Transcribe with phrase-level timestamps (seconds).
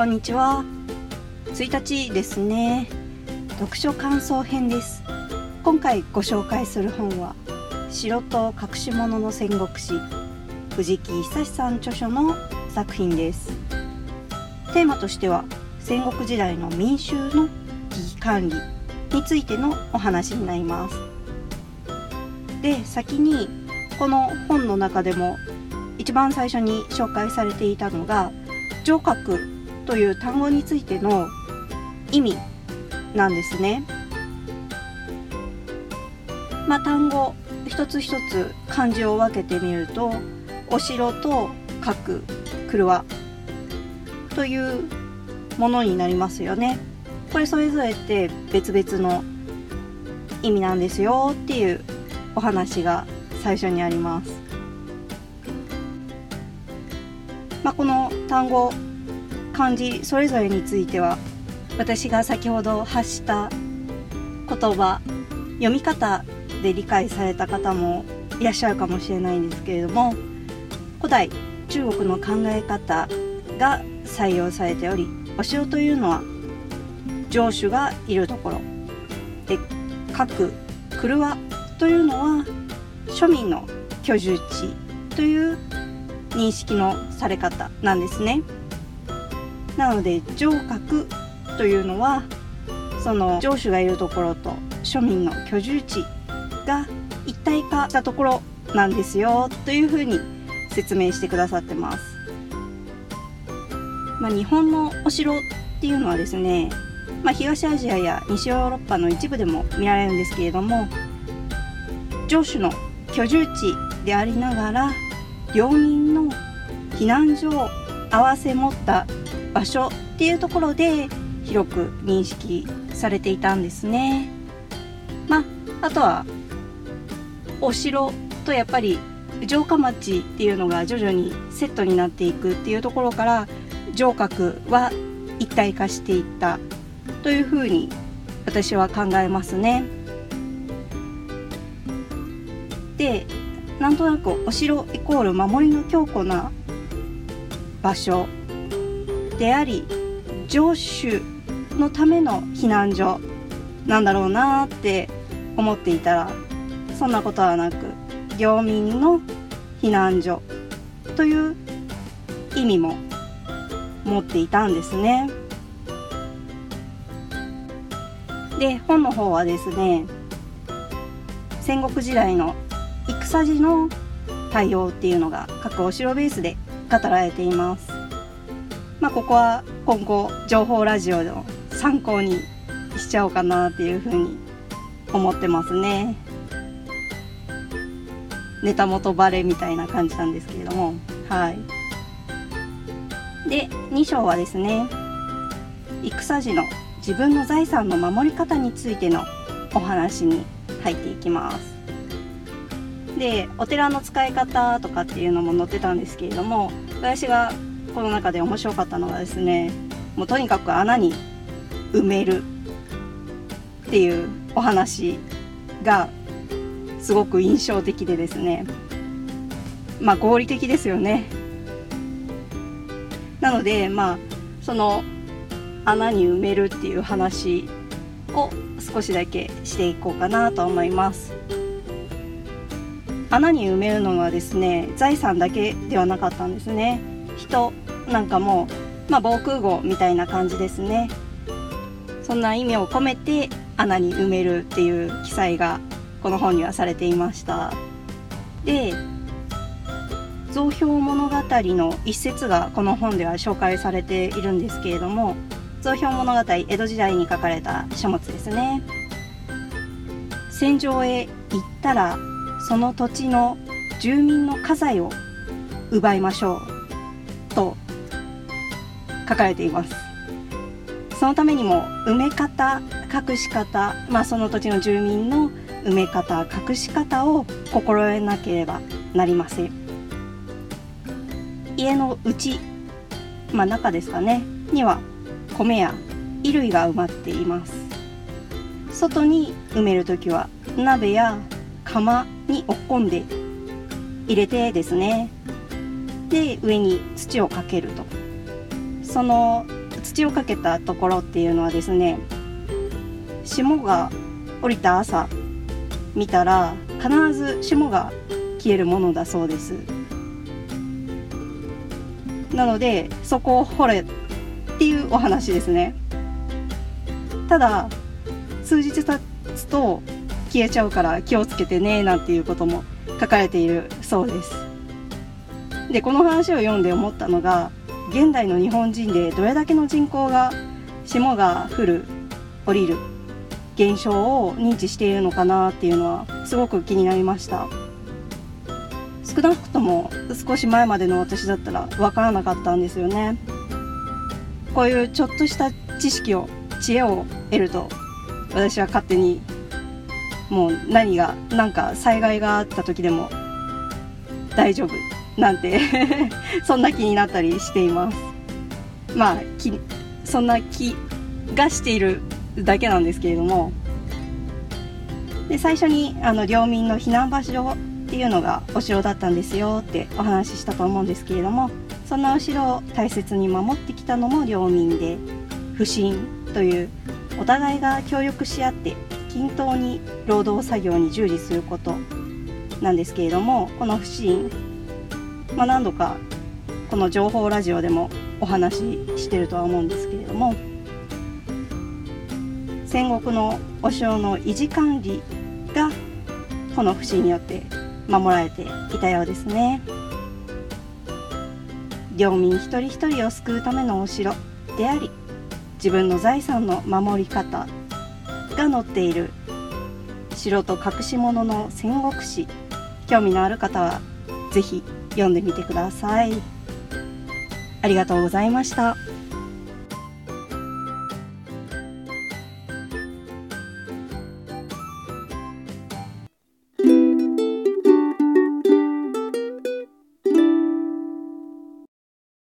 [0.00, 0.64] こんにちは。
[1.48, 2.88] 1日ですね。
[3.58, 5.02] 読書感想編です。
[5.62, 7.36] 今回ご紹介する本は
[7.90, 9.92] 城と隠し物の戦国史
[10.74, 12.34] 藤木久さん著書の
[12.70, 13.52] 作品です。
[14.72, 15.44] テーマとしては
[15.80, 17.50] 戦国時代の民衆の
[17.90, 18.56] 危機管理
[19.14, 20.96] についてのお話になります。
[22.62, 23.50] で先に
[23.98, 25.36] この本の中でも
[25.98, 28.32] 一番最初に紹介されていたのが
[28.82, 31.28] 城郭という単語についての
[32.12, 32.36] 意味
[33.14, 33.82] なんですね。
[36.68, 37.34] まあ、単語
[37.66, 40.12] 一つ一つ漢字を分けてみると
[40.68, 42.22] お城と核
[42.68, 43.04] 車
[44.34, 44.84] という
[45.58, 46.78] ものになりますよね。
[47.32, 49.24] これそれぞれって別々の
[50.42, 51.84] 意味なんですよっていう
[52.34, 53.06] お話が
[53.42, 54.32] 最初にあります。
[57.62, 58.72] まあ、この単語
[59.60, 61.18] 漢字それぞれについては
[61.76, 65.02] 私が先ほど発した言葉
[65.58, 66.24] 読み方
[66.62, 68.06] で理解された方も
[68.40, 70.14] いらっしゃるかもしれないんですけれども
[70.96, 71.28] 古代
[71.68, 73.06] 中国の考え方
[73.58, 76.22] が採用されておりお城というのは
[77.28, 78.62] 城主がいるところ
[79.46, 79.58] で
[80.14, 80.50] 各
[80.98, 81.36] 車
[81.78, 82.44] というのは
[83.08, 83.66] 庶民の
[84.04, 85.58] 居住地という
[86.30, 88.40] 認識のされ方なんですね。
[89.80, 91.08] なので城郭
[91.56, 92.22] というのは
[93.02, 94.50] その城主がいるところと
[94.84, 96.04] 庶民の居住地
[96.66, 96.86] が
[97.24, 98.42] 一体化したところ
[98.74, 100.20] なんですよというふうに
[100.70, 101.98] 説明してくださってます。
[104.20, 105.36] まあ、日本のお城っ
[105.80, 106.68] ていうのはですね、
[107.22, 110.86] まあ、東アジアや西ヨーロッパの一部でも見られるんですけれども
[112.28, 112.70] 城主の
[113.14, 114.92] 居住地でありながら
[115.54, 116.28] 領民の
[116.98, 117.70] 避難所を
[118.10, 119.06] 併せ持った
[119.52, 121.08] 場所っていうところで
[121.44, 124.28] 広く認識されていたんですね。
[125.28, 126.24] まあ、あとは
[127.60, 128.12] お城
[128.44, 128.98] とやっぱり
[129.46, 133.48] 城下町っていうのが徐々にセットになっていくっていうところから
[133.94, 134.90] 城郭は
[135.38, 136.58] 一体化していった
[137.22, 137.88] というふうに
[138.46, 139.84] 私は考えますね。
[142.96, 143.26] で
[143.78, 146.52] なんとなくお城イコール守りの強固な
[147.82, 148.26] 場所
[149.40, 149.86] であり
[150.48, 151.22] 城主
[151.78, 153.18] のための避難所
[153.86, 155.08] なんだろうなって
[155.56, 156.30] 思っていたら
[156.98, 157.76] そんなことはなく
[158.36, 159.18] 領民の
[159.80, 160.42] 避難所
[161.16, 161.56] という
[162.54, 162.96] 意味も
[164.04, 165.30] 持っていたんですね。
[168.58, 170.04] で本の方はですね
[171.62, 172.54] 戦国時代の
[173.22, 173.88] 戦時の
[174.52, 176.58] 対応っていうのが各お城ベースで
[176.90, 177.89] 語られています。
[179.00, 182.36] まあ、ここは今後情報ラジオの参考に
[182.98, 184.36] しちゃおうかなっていうふうに
[185.10, 186.16] 思ってますね。
[188.62, 190.92] ネタ元バレみたいな感じなんですけれども、
[191.30, 191.58] はい。
[193.48, 194.86] で、2章はですね、
[196.02, 196.62] 戦時の
[196.98, 199.24] 自分の財産の守り方についての
[199.74, 200.44] お話に
[200.84, 201.74] 入っていきます。
[203.18, 207.50] で、お寺の使い方とかっていうのも載ってたんですけれども、私が
[207.94, 209.70] この中で面白かったのがですね
[210.16, 211.14] もうとにかく穴に
[211.92, 212.42] 埋める
[213.86, 215.18] っていうお話
[215.82, 216.08] が
[217.00, 218.64] すごく印象的でですね
[220.00, 221.24] まあ合理的ですよね。
[223.40, 224.18] なのでまあ
[224.62, 225.02] その
[225.84, 227.68] 穴に埋めるっていう話
[228.34, 231.32] を少しだけしていこうかなと思います。
[233.30, 237.09] 穴に埋めるのはですね財産だけではなかったんですね。
[237.40, 237.72] 人
[238.08, 238.68] なんかも、
[239.08, 241.08] まあ、防空壕みたいな感じですね。
[242.22, 245.80] そんな意味を込めて穴に埋めるっていう記載が
[246.22, 247.72] この本にはされていました。
[248.64, 248.92] で
[250.52, 255.36] 造氷物語の一節がこの本では紹介されているんですけれども
[255.80, 258.82] 造氷物語江戸時代に書かれた書物ですね。
[260.50, 262.18] 戦場へ行ったら
[262.68, 263.56] その土地の
[264.00, 265.10] 住民の家財を
[265.90, 266.69] 奪いましょう。
[267.54, 267.76] と
[269.28, 269.94] 書かれています。
[271.18, 272.80] そのためにも埋め方
[273.12, 275.50] 隠し方、まあ、その土地の住民の
[275.84, 278.80] 埋め方隠し方を心得なければ
[279.12, 279.72] なりません。
[281.76, 282.58] 家の内、
[283.52, 284.42] まあ、中ですかね
[284.72, 285.00] には
[285.56, 285.94] 米や
[286.42, 287.72] 衣類が埋まっています。
[288.92, 291.38] 外に埋める時は鍋や
[291.84, 293.24] 釜におっこんで
[294.26, 295.30] 入れてですね
[296.30, 298.04] で上に土をかけると。
[299.02, 299.66] その
[300.02, 302.18] 土をかけたところっていうのはですね
[303.44, 304.10] 霜が
[304.62, 305.28] 降りた朝
[306.14, 308.12] 見たら必ず霜が
[308.58, 309.74] 消えるものだそうです。
[312.54, 314.04] なのでそこを掘れっ
[314.78, 315.94] ていうお話ですね。
[317.48, 317.88] ただ
[318.62, 319.20] 数日経
[319.56, 320.02] つと
[320.52, 322.84] 消えちゃうから気をつけてねなんていうことも
[323.18, 324.69] 書かれているそうです。
[325.90, 327.70] でこの話を読んで思ったのが
[328.10, 330.52] 現代の日本人でどれだけの人口が
[331.04, 332.04] 霜が降る
[332.66, 332.96] 降りる
[333.74, 337.66] 現象を認知しているのかなっていうのはすごく気になりました。
[339.24, 340.10] 少なくとも
[340.46, 343.38] 少し前までの私だったら分からなかったんですよね。
[344.74, 345.70] こういうちょっとした
[346.00, 346.48] 知識を
[346.82, 347.88] 知恵を得ると
[348.50, 349.40] 私は勝手に
[350.48, 353.28] もう何が何か災害があった時でも
[354.56, 355.19] 大丈夫。
[355.40, 355.80] なんて
[356.64, 358.16] そんな気になったりしています。
[359.16, 359.36] まあ
[360.24, 360.94] そんな気
[361.54, 362.20] がしている
[362.56, 363.72] だけなんですけれども。
[365.48, 367.76] で最初にあの領民の避難場所っ
[368.08, 371.70] ていうのがお城だったんですよってお話ししたと思うんですけれども
[372.08, 375.16] そんなお城を大切に守ってきたのも領民で
[375.74, 376.88] 不信という
[377.40, 378.94] お互いが協力し合って
[379.28, 381.96] 均等に労働作業に従事すること
[382.80, 384.50] なんですけれどもこの不信、
[385.60, 386.16] まあ、何度か
[386.88, 388.08] この情報ラジオでも
[388.40, 388.82] お話し
[389.18, 390.54] してるとは思うんですけれども
[392.86, 395.20] 戦国のお城の維持管理
[395.74, 395.90] が
[396.74, 397.62] この不信によって
[398.08, 399.82] 守られていたようですね。
[402.16, 404.32] 領民一人一人を救うためのお城
[404.78, 405.10] であり
[405.74, 407.66] 自分の財産の守り方
[408.56, 409.28] が載っている
[410.34, 412.48] 城と隠し物の戦国史
[413.06, 414.00] 興味のある方は
[414.52, 416.32] 是非読んでみてください
[417.82, 418.96] ありがとうございました。